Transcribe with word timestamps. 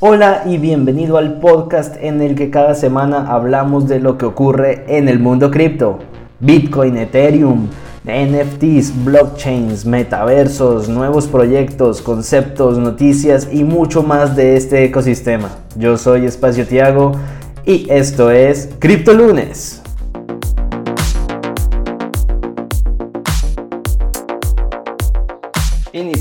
Hola 0.00 0.44
y 0.46 0.58
bienvenido 0.58 1.18
al 1.18 1.40
podcast 1.40 1.96
en 2.00 2.22
el 2.22 2.36
que 2.36 2.50
cada 2.50 2.76
semana 2.76 3.34
hablamos 3.34 3.88
de 3.88 3.98
lo 3.98 4.16
que 4.16 4.26
ocurre 4.26 4.84
en 4.86 5.08
el 5.08 5.18
mundo 5.18 5.50
cripto. 5.50 5.98
Bitcoin, 6.38 6.96
Ethereum, 6.96 7.66
NFTs, 8.04 9.04
blockchains, 9.04 9.84
metaversos, 9.86 10.88
nuevos 10.88 11.26
proyectos, 11.26 12.00
conceptos, 12.00 12.78
noticias 12.78 13.48
y 13.50 13.64
mucho 13.64 14.04
más 14.04 14.36
de 14.36 14.56
este 14.56 14.84
ecosistema. 14.84 15.48
Yo 15.74 15.96
soy 15.96 16.26
Espacio 16.26 16.64
Tiago 16.64 17.10
y 17.66 17.88
esto 17.90 18.30
es 18.30 18.70
Cripto 18.78 19.12
Lunes. 19.12 19.82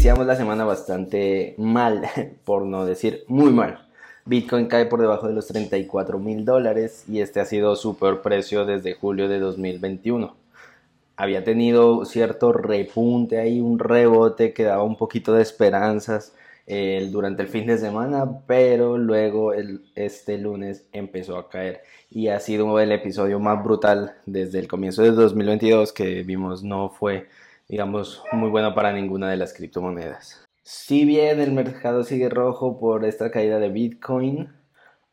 Iniciamos 0.08 0.28
la 0.28 0.38
semana 0.38 0.64
bastante 0.64 1.54
mal, 1.58 2.08
por 2.46 2.66
no 2.66 2.86
decir 2.86 3.26
muy 3.28 3.52
mal. 3.52 3.90
Bitcoin 4.24 4.68
cae 4.68 4.86
por 4.86 5.02
debajo 5.02 5.28
de 5.28 5.34
los 5.34 5.48
34 5.48 6.18
mil 6.18 6.46
dólares 6.46 7.04
y 7.10 7.20
este 7.20 7.42
ha 7.42 7.46
sido 7.46 7.76
su 7.76 7.98
peor 7.98 8.22
precio 8.22 8.66
desde 8.66 8.94
julio 8.94 9.28
de 9.28 9.40
2021. 9.40 10.34
Había 11.18 11.44
tenido 11.44 12.06
cierto 12.06 12.54
repunte 12.54 13.38
ahí, 13.38 13.60
un 13.60 13.80
rebote 13.80 14.54
que 14.54 14.64
daba 14.64 14.84
un 14.84 14.96
poquito 14.96 15.34
de 15.34 15.42
esperanzas 15.42 16.34
eh, 16.68 17.10
durante 17.12 17.42
el 17.42 17.50
fin 17.50 17.68
de 17.68 17.78
semana, 17.78 18.44
pero 18.48 18.98
luego 18.98 19.52
el, 19.52 19.82
este 19.94 20.38
lunes 20.38 20.86
empezó 20.94 21.38
a 21.38 21.50
caer 21.50 21.82
y 22.10 22.30
ha 22.30 22.40
sido 22.40 22.80
el 22.80 22.94
episodio 22.94 23.42
más 23.42 23.62
brutal 23.62 24.16
desde 24.26 24.60
el 24.60 24.70
comienzo 24.70 25.04
de 25.04 25.12
2022 25.12 25.92
que 25.92 26.24
vimos 26.24 26.64
no 26.64 26.88
fue 26.88 27.28
digamos, 27.70 28.24
muy 28.32 28.50
bueno 28.50 28.74
para 28.74 28.94
ninguna 28.94 29.30
de 29.30 29.38
las 29.38 29.54
criptomonedas. 29.54 30.46
Si 30.64 31.06
bien 31.06 31.40
el 31.40 31.52
mercado 31.52 32.04
sigue 32.04 32.30
rojo 32.30 32.80
por 32.80 33.06
esta 33.06 33.32
caída 33.32 33.60
de 33.60 33.70
Bitcoin, 33.70 34.50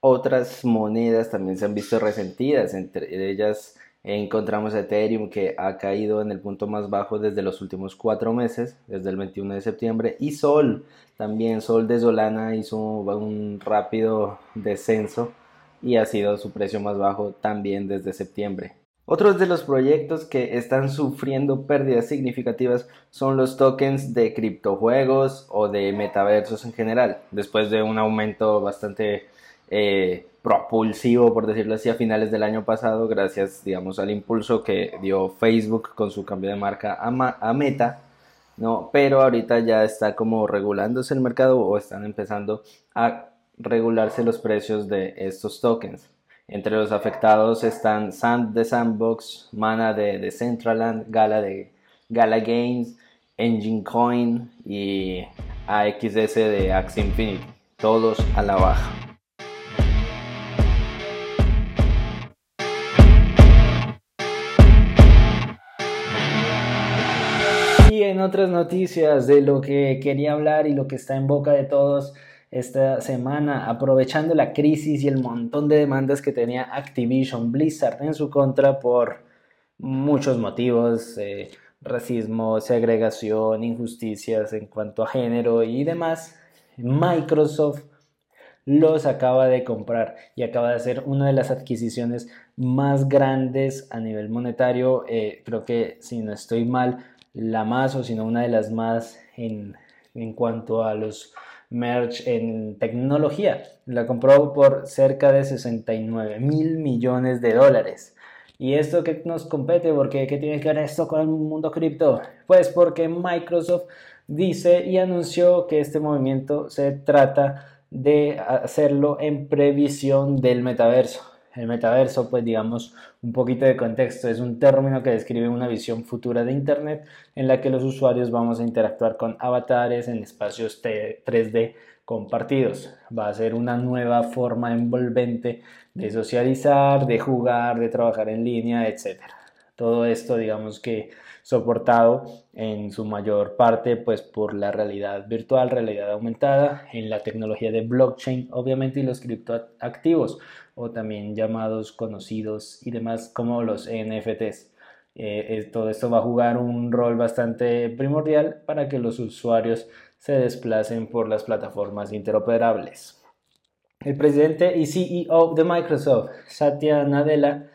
otras 0.00 0.64
monedas 0.64 1.30
también 1.30 1.56
se 1.56 1.64
han 1.64 1.74
visto 1.74 1.98
resentidas, 1.98 2.74
entre 2.74 3.30
ellas 3.30 3.76
encontramos 4.02 4.74
Ethereum 4.74 5.30
que 5.30 5.54
ha 5.56 5.78
caído 5.78 6.20
en 6.20 6.30
el 6.30 6.40
punto 6.40 6.66
más 6.66 6.90
bajo 6.90 7.18
desde 7.18 7.42
los 7.42 7.62
últimos 7.62 7.96
cuatro 7.96 8.34
meses, 8.34 8.76
desde 8.86 9.10
el 9.10 9.16
21 9.16 9.54
de 9.54 9.60
septiembre, 9.62 10.16
y 10.20 10.32
Sol, 10.32 10.84
también 11.16 11.62
Sol 11.62 11.88
de 11.88 11.98
Solana 11.98 12.54
hizo 12.54 12.76
un 12.78 13.60
rápido 13.64 14.38
descenso 14.54 15.32
y 15.80 15.96
ha 15.96 16.04
sido 16.04 16.36
su 16.36 16.50
precio 16.50 16.80
más 16.80 16.98
bajo 16.98 17.32
también 17.40 17.88
desde 17.88 18.12
septiembre. 18.12 18.74
Otros 19.06 19.38
de 19.38 19.46
los 19.46 19.62
proyectos 19.62 20.24
que 20.24 20.56
están 20.56 20.88
sufriendo 20.88 21.66
pérdidas 21.66 22.08
significativas 22.08 22.88
son 23.10 23.36
los 23.36 23.58
tokens 23.58 24.14
de 24.14 24.32
criptojuegos 24.32 25.46
o 25.50 25.68
de 25.68 25.92
metaversos 25.92 26.64
en 26.64 26.72
general, 26.72 27.18
después 27.30 27.70
de 27.70 27.82
un 27.82 27.98
aumento 27.98 28.62
bastante 28.62 29.26
eh, 29.68 30.26
propulsivo, 30.40 31.34
por 31.34 31.46
decirlo 31.46 31.74
así, 31.74 31.90
a 31.90 31.94
finales 31.94 32.30
del 32.30 32.42
año 32.42 32.64
pasado, 32.64 33.06
gracias, 33.06 33.62
digamos, 33.62 33.98
al 33.98 34.10
impulso 34.10 34.62
que 34.62 34.94
dio 35.02 35.28
Facebook 35.28 35.90
con 35.94 36.10
su 36.10 36.24
cambio 36.24 36.48
de 36.50 36.56
marca 36.56 36.94
a, 36.94 37.08
a 37.40 37.52
Meta, 37.52 38.00
¿no? 38.56 38.88
Pero 38.90 39.20
ahorita 39.20 39.58
ya 39.60 39.84
está 39.84 40.14
como 40.16 40.46
regulándose 40.46 41.12
el 41.12 41.20
mercado 41.20 41.60
o 41.60 41.76
están 41.76 42.04
empezando 42.06 42.62
a 42.94 43.26
regularse 43.58 44.24
los 44.24 44.38
precios 44.38 44.88
de 44.88 45.14
estos 45.16 45.60
tokens. 45.60 46.13
Entre 46.46 46.76
los 46.76 46.92
afectados 46.92 47.64
están 47.64 48.12
Sand 48.12 48.52
de 48.52 48.66
Sandbox, 48.66 49.48
Mana 49.52 49.94
de 49.94 50.18
Decentraland, 50.18 51.06
Gala 51.08 51.40
de 51.40 51.72
Gala 52.10 52.38
Games, 52.40 52.98
Engine 53.38 53.82
Coin 53.82 54.50
y 54.66 55.24
AXS 55.66 56.34
de 56.34 56.70
Axie 56.70 57.02
Infinity, 57.02 57.42
todos 57.78 58.18
a 58.36 58.42
la 58.42 58.56
baja. 58.56 58.92
Y 67.90 68.02
en 68.02 68.20
otras 68.20 68.50
noticias 68.50 69.26
de 69.26 69.40
lo 69.40 69.62
que 69.62 69.98
quería 70.02 70.34
hablar 70.34 70.66
y 70.66 70.74
lo 70.74 70.88
que 70.88 70.96
está 70.96 71.16
en 71.16 71.26
boca 71.26 71.52
de 71.52 71.64
todos, 71.64 72.12
esta 72.54 73.00
semana, 73.00 73.68
aprovechando 73.68 74.32
la 74.32 74.52
crisis 74.52 75.02
y 75.02 75.08
el 75.08 75.20
montón 75.20 75.68
de 75.68 75.76
demandas 75.76 76.22
que 76.22 76.30
tenía 76.30 76.62
Activision 76.72 77.50
Blizzard 77.50 78.00
en 78.00 78.14
su 78.14 78.30
contra 78.30 78.78
por 78.78 79.24
muchos 79.76 80.38
motivos, 80.38 81.18
eh, 81.18 81.50
racismo, 81.80 82.60
segregación, 82.60 83.64
injusticias 83.64 84.52
en 84.52 84.66
cuanto 84.66 85.02
a 85.02 85.08
género 85.08 85.64
y 85.64 85.82
demás, 85.82 86.38
Microsoft 86.76 87.82
los 88.66 89.04
acaba 89.04 89.48
de 89.48 89.64
comprar 89.64 90.14
y 90.36 90.44
acaba 90.44 90.70
de 90.70 90.76
hacer 90.76 91.02
una 91.06 91.26
de 91.26 91.32
las 91.32 91.50
adquisiciones 91.50 92.28
más 92.56 93.08
grandes 93.08 93.88
a 93.90 93.98
nivel 93.98 94.28
monetario, 94.28 95.04
eh, 95.08 95.42
creo 95.44 95.64
que 95.64 95.98
si 96.00 96.20
no 96.20 96.32
estoy 96.32 96.64
mal, 96.64 97.04
la 97.32 97.64
más 97.64 97.96
o 97.96 98.04
si 98.04 98.14
no 98.14 98.24
una 98.24 98.42
de 98.42 98.48
las 98.48 98.70
más 98.70 99.18
en, 99.36 99.74
en 100.14 100.34
cuanto 100.34 100.84
a 100.84 100.94
los 100.94 101.34
merch 101.74 102.26
en 102.26 102.78
tecnología. 102.78 103.64
La 103.84 104.06
compró 104.06 104.52
por 104.52 104.86
cerca 104.86 105.32
de 105.32 105.44
69 105.44 106.40
mil 106.40 106.78
millones 106.78 107.40
de 107.40 107.54
dólares. 107.54 108.14
¿Y 108.56 108.74
esto 108.74 109.02
qué 109.02 109.20
nos 109.24 109.44
compete? 109.44 109.92
Porque 109.92 110.26
¿qué 110.26 110.38
tiene 110.38 110.60
que 110.60 110.68
ver 110.68 110.78
esto 110.78 111.08
con 111.08 111.20
el 111.20 111.26
mundo 111.26 111.70
cripto? 111.70 112.22
Pues 112.46 112.68
porque 112.68 113.08
Microsoft 113.08 113.84
dice 114.26 114.86
y 114.86 114.98
anunció 114.98 115.66
que 115.66 115.80
este 115.80 116.00
movimiento 116.00 116.70
se 116.70 116.92
trata 116.92 117.66
de 117.90 118.38
hacerlo 118.38 119.18
en 119.20 119.48
previsión 119.48 120.40
del 120.40 120.62
metaverso. 120.62 121.33
El 121.54 121.68
metaverso, 121.68 122.30
pues 122.30 122.44
digamos 122.44 122.94
un 123.22 123.32
poquito 123.32 123.64
de 123.64 123.76
contexto, 123.76 124.28
es 124.28 124.40
un 124.40 124.58
término 124.58 125.02
que 125.02 125.10
describe 125.10 125.48
una 125.48 125.68
visión 125.68 126.04
futura 126.04 126.44
de 126.44 126.52
Internet 126.52 127.04
en 127.34 127.46
la 127.46 127.60
que 127.60 127.70
los 127.70 127.84
usuarios 127.84 128.30
vamos 128.30 128.58
a 128.58 128.64
interactuar 128.64 129.16
con 129.16 129.36
avatares 129.38 130.08
en 130.08 130.22
espacios 130.22 130.82
3D 130.82 131.74
compartidos. 132.04 132.92
Va 133.16 133.28
a 133.28 133.34
ser 133.34 133.54
una 133.54 133.76
nueva 133.76 134.24
forma 134.24 134.72
envolvente 134.72 135.62
de 135.94 136.10
socializar, 136.10 137.06
de 137.06 137.18
jugar, 137.18 137.78
de 137.78 137.88
trabajar 137.88 138.28
en 138.28 138.44
línea, 138.44 138.88
etc. 138.88 139.20
Todo 139.76 140.06
esto, 140.06 140.36
digamos 140.36 140.78
que 140.78 141.10
soportado 141.42 142.24
en 142.52 142.92
su 142.92 143.04
mayor 143.04 143.56
parte 143.56 143.96
pues 143.96 144.22
por 144.22 144.54
la 144.54 144.70
realidad 144.70 145.26
virtual, 145.26 145.70
realidad 145.70 146.12
aumentada, 146.12 146.86
en 146.92 147.10
la 147.10 147.24
tecnología 147.24 147.72
de 147.72 147.82
blockchain, 147.82 148.48
obviamente, 148.52 149.00
y 149.00 149.02
los 149.02 149.20
criptoactivos 149.20 150.38
o 150.74 150.90
también 150.90 151.34
llamados 151.34 151.92
conocidos 151.92 152.86
y 152.86 152.92
demás 152.92 153.30
como 153.34 153.62
los 153.62 153.88
NFTs. 153.88 154.72
Eh, 155.16 155.70
todo 155.72 155.90
esto 155.90 156.10
va 156.10 156.18
a 156.18 156.22
jugar 156.22 156.56
un 156.56 156.90
rol 156.90 157.16
bastante 157.16 157.88
primordial 157.90 158.62
para 158.66 158.88
que 158.88 158.98
los 158.98 159.18
usuarios 159.18 159.88
se 160.18 160.32
desplacen 160.32 161.06
por 161.08 161.28
las 161.28 161.44
plataformas 161.44 162.12
interoperables. 162.12 163.22
El 164.00 164.16
presidente 164.16 164.76
y 164.76 164.86
CEO 164.86 165.54
de 165.54 165.64
Microsoft, 165.64 166.30
Satya 166.46 167.04
Nadella, 167.04 167.70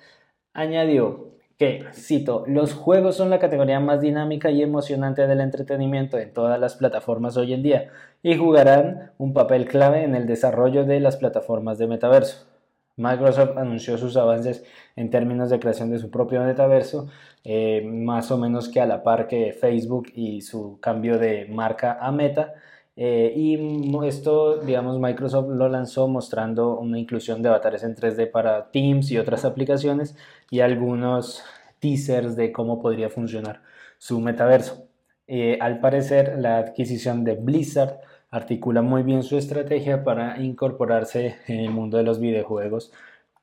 añadió 0.54 1.30
que, 1.60 1.86
cito, 1.94 2.46
los 2.48 2.74
juegos 2.74 3.18
son 3.18 3.30
la 3.30 3.38
categoría 3.38 3.82
más 3.82 4.00
dinámica 4.00 4.50
y 4.50 4.64
emocionante 4.64 5.28
del 5.28 5.42
entretenimiento 5.42 6.18
en 6.18 6.34
todas 6.34 6.58
las 6.58 6.76
plataformas 6.76 7.36
hoy 7.36 7.54
en 7.54 7.64
día 7.64 7.90
y 8.24 8.38
jugarán 8.38 9.12
un 9.18 9.34
papel 9.34 9.68
clave 9.68 10.04
en 10.06 10.16
el 10.16 10.26
desarrollo 10.26 10.86
de 10.86 11.02
las 11.02 11.18
plataformas 11.18 11.78
de 11.78 11.88
metaverso. 11.88 12.48
Microsoft 12.96 13.58
anunció 13.58 13.98
sus 13.98 14.16
avances 14.16 14.64
en 14.96 15.10
términos 15.10 15.50
de 15.50 15.60
creación 15.60 15.90
de 15.92 16.00
su 16.00 16.10
propio 16.10 16.42
metaverso, 16.44 17.10
eh, 17.44 17.82
más 17.86 18.32
o 18.32 18.38
menos 18.38 18.70
que 18.70 18.80
a 18.80 18.86
la 18.86 19.04
par 19.04 19.28
que 19.28 19.52
Facebook 19.52 20.08
y 20.16 20.42
su 20.42 20.80
cambio 20.80 21.20
de 21.20 21.46
marca 21.50 21.98
a 22.00 22.12
Meta. 22.14 22.54
Eh, 23.02 23.32
y 23.34 23.58
esto, 24.06 24.58
digamos, 24.58 25.00
Microsoft 25.00 25.48
lo 25.52 25.70
lanzó 25.70 26.10
mostrando 26.10 26.78
una 26.78 27.00
inclusión 27.00 27.42
de 27.42 27.48
avatares 27.48 27.84
en 27.84 27.96
3D 27.96 28.30
para 28.30 28.72
Teams 28.72 29.10
y 29.12 29.18
otras 29.18 29.46
aplicaciones 29.46 30.18
y 30.52 30.60
algunos 30.60 31.42
teasers 31.80 32.36
de 32.36 32.52
cómo 32.52 32.82
podría 32.82 33.10
funcionar 33.10 33.62
su 34.00 34.20
metaverso. 34.20 34.90
Eh, 35.28 35.58
al 35.62 35.80
parecer, 35.80 36.40
la 36.40 36.58
adquisición 36.58 37.24
de 37.24 37.36
Blizzard 37.36 38.02
articula 38.32 38.82
muy 38.82 39.04
bien 39.04 39.24
su 39.24 39.38
estrategia 39.38 40.04
para 40.04 40.38
incorporarse 40.42 41.38
en 41.48 41.62
el 41.62 41.70
mundo 41.70 41.98
de 41.98 42.04
los 42.04 42.20
videojuegos, 42.20 42.92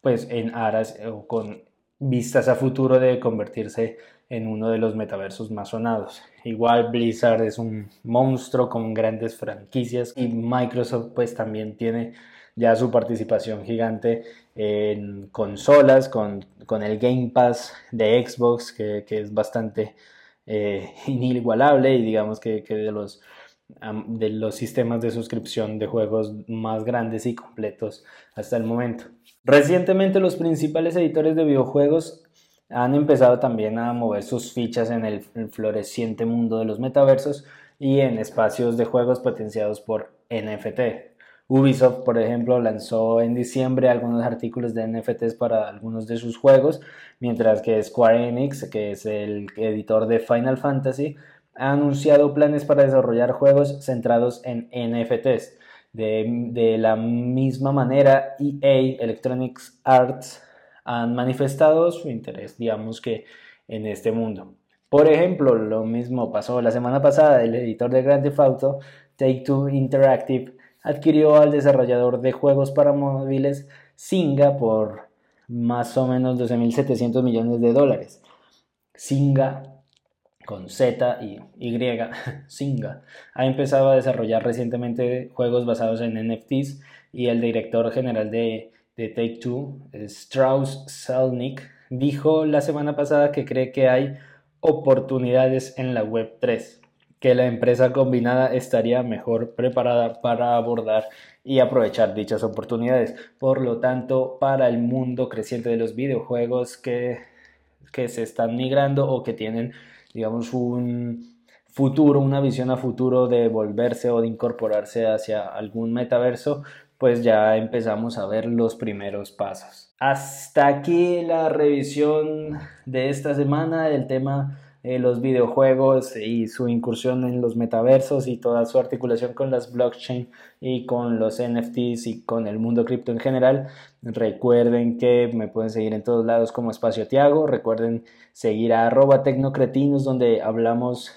pues 0.03 0.29
en 0.31 0.55
aras 0.55 0.99
o 1.11 1.27
con 1.27 1.63
vistas 1.99 2.49
a 2.49 2.55
futuro 2.55 2.99
de 2.99 3.19
convertirse 3.21 3.99
en 4.29 4.49
uno 4.49 4.71
de 4.71 4.79
los 4.79 4.97
metaversos 4.97 5.51
más 5.51 5.71
sonados. 5.71 6.23
Igual 6.45 6.91
Blizzard 6.91 7.43
es 7.43 7.59
un 7.59 7.89
monstruo 8.03 8.69
con 8.69 8.93
grandes 8.93 9.37
franquicias 9.37 10.13
y 10.17 10.29
Microsoft 10.29 11.13
pues 11.15 11.35
también 11.35 11.77
tiene 11.77 12.15
ya 12.57 12.75
su 12.75 12.91
participación 12.91 13.65
gigante 13.65 14.25
en 14.55 15.29
consolas 15.29 16.09
con, 16.09 16.47
el 16.83 16.99
Game 16.99 17.31
Pass 17.33 17.75
de 17.93 18.25
Xbox 18.27 18.73
que, 18.73 19.05
es 19.09 19.33
bastante 19.33 19.95
eh, 20.47 20.93
inigualable 21.07 21.95
y 21.95 22.03
digamos 22.03 22.41
que, 22.41 22.65
que 22.65 22.75
de 22.75 22.93
los 22.93 23.21
de 23.69 24.31
los 24.31 24.55
sistemas 24.55 25.01
de 25.01 25.11
suscripción 25.11 25.79
de 25.79 25.87
juegos 25.87 26.35
más 26.49 26.85
grandes 26.85 27.27
y 27.27 27.35
completos 27.35 28.05
hasta 28.35 28.57
el 28.57 28.65
momento. 28.65 29.07
Recientemente 29.45 30.21
los 30.21 30.37
principales 30.37 30.97
editores 30.97 31.37
de 31.37 31.45
videojuegos 31.45 32.23
han 32.69 32.95
empezado 32.95 33.39
también 33.39 33.79
a 33.79 33.93
mover 33.93 34.23
sus 34.23 34.53
fichas 34.53 34.91
en 34.91 35.05
el 35.05 35.23
floreciente 35.51 36.27
mundo 36.27 36.59
de 36.59 36.65
los 36.65 36.81
metaversos 36.81 37.45
y 37.79 38.01
en 38.01 38.19
espacios 38.19 38.77
de 38.77 38.85
juegos 38.85 39.21
potenciados 39.21 39.81
por 39.81 40.13
NFT. 40.31 41.17
Ubisoft, 41.49 42.03
por 42.05 42.19
ejemplo, 42.19 42.61
lanzó 42.61 43.21
en 43.21 43.35
diciembre 43.35 43.89
algunos 43.89 44.25
artículos 44.25 44.75
de 44.75 44.89
NFTs 44.89 45.35
para 45.35 45.69
algunos 45.69 46.09
de 46.09 46.17
sus 46.17 46.37
juegos, 46.37 46.81
mientras 47.21 47.63
que 47.63 47.81
Square 47.81 48.29
Enix, 48.29 48.69
que 48.69 48.91
es 48.91 49.07
el 49.07 49.47
editor 49.57 50.09
de 50.09 50.19
Final 50.19 50.59
Fantasy, 50.59 51.17
ha 51.59 51.73
anunciado 51.73 52.35
planes 52.35 52.65
para 52.65 52.85
desarrollar 52.85 53.33
juegos 53.33 53.85
centrados 53.85 54.43
en 54.45 54.69
NFTs. 54.73 55.59
De, 55.93 56.77
la 56.79 56.97
misma 56.97 57.73
manera, 57.73 58.37
EA, 58.39 59.03
Electronic 59.03 59.59
Arts, 59.85 60.43
han 60.85 61.15
manifestado 61.15 61.91
su 61.91 62.11
interés, 62.11 62.59
digamos 62.59 63.01
que, 63.01 63.25
en 63.67 63.87
este 63.87 64.13
mundo. 64.13 64.55
Por 64.89 65.09
ejemplo, 65.09 65.55
lo 65.55 65.85
mismo 65.85 66.31
pasó 66.31 66.61
la 66.63 66.71
semana 66.71 67.01
pasada, 67.03 67.43
el 67.43 67.55
editor 67.55 67.91
de 67.91 68.03
Grand 68.03 68.23
Theft 68.23 68.41
Auto, 68.41 68.79
Take-Two 69.17 69.71
Interactive, 69.71 70.55
adquirió 70.83 71.37
al 71.37 71.51
desarrollador 71.51 72.21
de 72.21 72.33
juegos 72.33 72.71
para 72.71 72.93
móviles 72.93 73.67
Singa 73.97 74.57
por 74.59 75.09
más 75.49 75.97
o 75.97 76.07
menos 76.07 76.39
12.700 76.39 77.23
millones 77.23 77.61
de 77.61 77.73
dólares. 77.73 78.23
Singa 78.95 79.76
con 80.47 80.71
Z 80.71 81.19
y 81.21 81.39
Y, 81.59 81.79
Singa, 82.47 83.03
ha 83.35 83.45
empezado 83.45 83.91
a 83.91 83.97
desarrollar 83.97 84.43
recientemente 84.43 85.31
juegos 85.35 85.67
basados 85.67 86.01
en 86.01 86.15
NFTs 86.15 86.81
y 87.13 87.27
el 87.27 87.43
director 87.43 87.93
general 87.93 88.31
de, 88.31 88.73
de 88.97 89.09
Take 89.09 89.39
Two, 89.43 89.79
Strauss 89.93 90.85
Selnick, 90.87 91.69
dijo 91.91 92.47
la 92.47 92.63
semana 92.63 92.97
pasada 92.97 93.33
que 93.33 93.45
cree 93.45 93.73
que 93.73 93.89
hay 93.89 94.15
oportunidades 94.61 95.79
en 95.79 95.95
la 95.95 96.03
Web 96.03 96.39
3, 96.41 96.81
que 97.21 97.35
la 97.35 97.47
empresa 97.47 97.93
combinada 97.93 98.55
estaría 98.55 99.03
mejor 99.03 99.55
preparada 99.55 100.21
para 100.21 100.57
abordar 100.57 101.09
y 101.45 101.61
aprovechar 101.61 102.15
dichas 102.15 102.43
oportunidades. 102.43 103.15
Por 103.39 103.61
lo 103.61 103.79
tanto, 103.79 104.39
para 104.41 104.69
el 104.69 104.79
mundo 104.79 105.29
creciente 105.29 105.69
de 105.69 105.77
los 105.77 105.95
videojuegos 105.95 106.77
que, 106.77 107.19
que 107.93 108.09
se 108.09 108.23
están 108.23 108.57
migrando 108.57 109.09
o 109.09 109.23
que 109.23 109.33
tienen 109.33 109.73
digamos, 110.17 110.53
un 110.55 111.37
futuro, 111.69 112.21
una 112.21 112.41
visión 112.41 112.71
a 112.71 112.79
futuro 112.79 113.29
de 113.29 113.49
volverse 113.49 114.11
o 114.11 114.23
de 114.23 114.27
incorporarse 114.27 115.07
hacia 115.07 115.47
algún 115.47 115.93
metaverso, 115.93 116.63
pues 116.97 117.23
ya 117.23 117.57
empezamos 117.59 118.17
a 118.17 118.27
ver 118.27 118.47
los 118.47 118.75
primeros 118.77 119.31
pasos. 119.31 119.95
Hasta 120.01 120.67
aquí 120.67 121.23
la 121.23 121.51
revisión 121.51 122.59
de 122.87 123.11
esta 123.11 123.35
semana 123.35 123.89
del 123.89 124.07
tema 124.07 124.59
de 124.87 125.01
los 125.01 125.21
videojuegos 125.21 126.17
y 126.17 126.47
su 126.47 126.69
incursión 126.69 127.25
en 127.25 127.41
los 127.41 127.57
metaversos 127.57 128.29
y 128.29 128.37
toda 128.37 128.65
su 128.67 128.79
articulación 128.79 129.35
con 129.35 129.51
las 129.51 129.73
blockchain 129.73 130.29
y 130.61 130.87
con 130.87 131.19
los 131.19 131.43
NFTs 131.43 132.07
y 132.07 132.23
con 132.25 132.47
el 132.47 132.61
mundo 132.61 132.85
cripto 132.85 133.11
en 133.11 133.19
general. 133.19 133.67
Recuerden 134.03 134.97
que 134.97 135.29
me 135.35 135.49
pueden 135.49 135.71
seguir 135.71 135.93
en 135.93 136.05
todos 136.05 136.25
lados 136.25 136.53
como 136.53 136.71
Espacio 136.71 137.09
Tiago. 137.09 137.49
Recuerden 137.49 138.05
seguir 138.33 138.73
a 138.73 138.87
arroba 138.87 139.25
tecnocretinos 139.25 140.05
donde 140.05 140.41
hablamos 140.41 141.11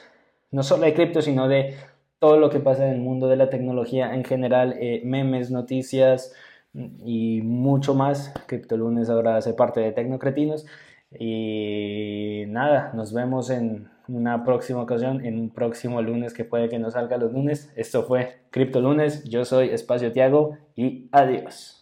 no 0.50 0.63
solo 0.63 0.86
de 0.86 0.95
cripto 0.95 1.21
sino 1.21 1.48
de 1.48 1.75
todo 2.18 2.39
lo 2.39 2.50
que 2.50 2.60
pasa 2.60 2.88
en 2.88 2.94
el 2.95 3.01
mundo 3.01 3.27
de 3.27 3.36
la 3.36 3.51
tecnología 3.51 4.16
en 4.16 4.24
general, 4.24 4.77
eh, 4.80 5.04
memes, 5.06 5.51
noticias 5.51 6.33
y 6.74 7.42
mucho 7.44 7.94
más. 7.94 8.33
Criptolunes 8.48 9.12
ahora 9.12 9.38
hace 9.38 9.54
parte 9.54 9.80
de 9.80 9.92
Tecnocretinos. 9.92 10.66
Y 11.11 12.44
nada, 12.47 12.91
nos 12.94 13.13
vemos 13.13 13.50
en 13.50 13.89
una 14.07 14.44
próxima 14.44 14.81
ocasión, 14.81 15.25
en 15.25 15.39
un 15.39 15.50
próximo 15.50 16.01
lunes 16.01 16.33
que 16.33 16.45
puede 16.45 16.69
que 16.69 16.79
no 16.79 16.91
salga 16.91 17.17
los 17.17 17.31
lunes. 17.31 17.71
Esto 17.75 18.03
fue 18.03 18.41
Cripto 18.50 18.81
Lunes. 18.81 19.23
Yo 19.23 19.45
soy 19.45 19.69
Espacio 19.69 20.11
Tiago 20.11 20.57
y 20.75 21.07
adiós. 21.11 21.79